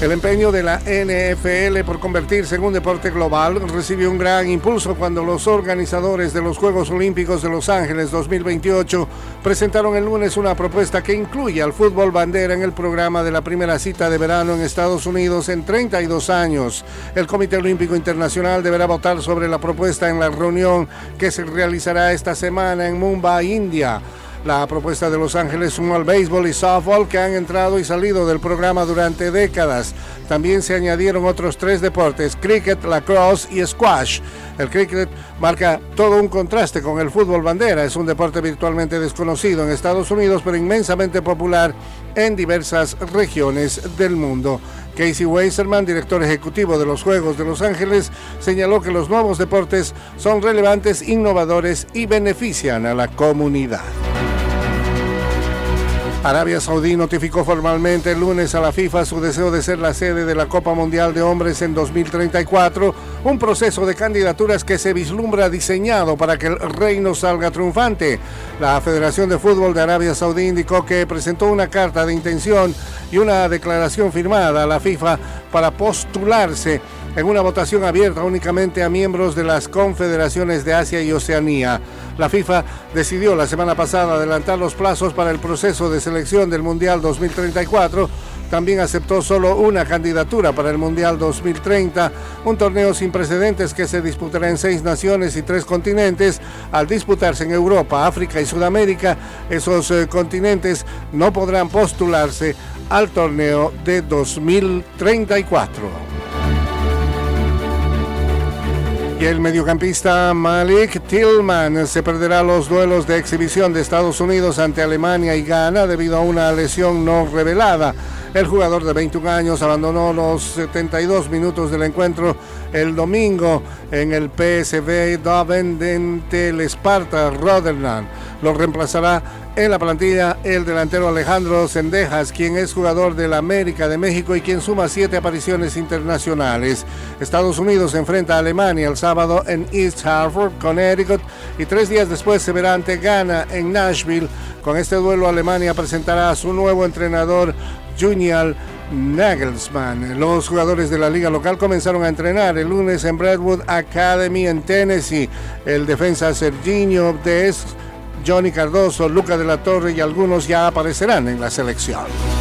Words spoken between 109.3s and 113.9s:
mediocampista Malik Tillman se perderá los duelos de exhibición de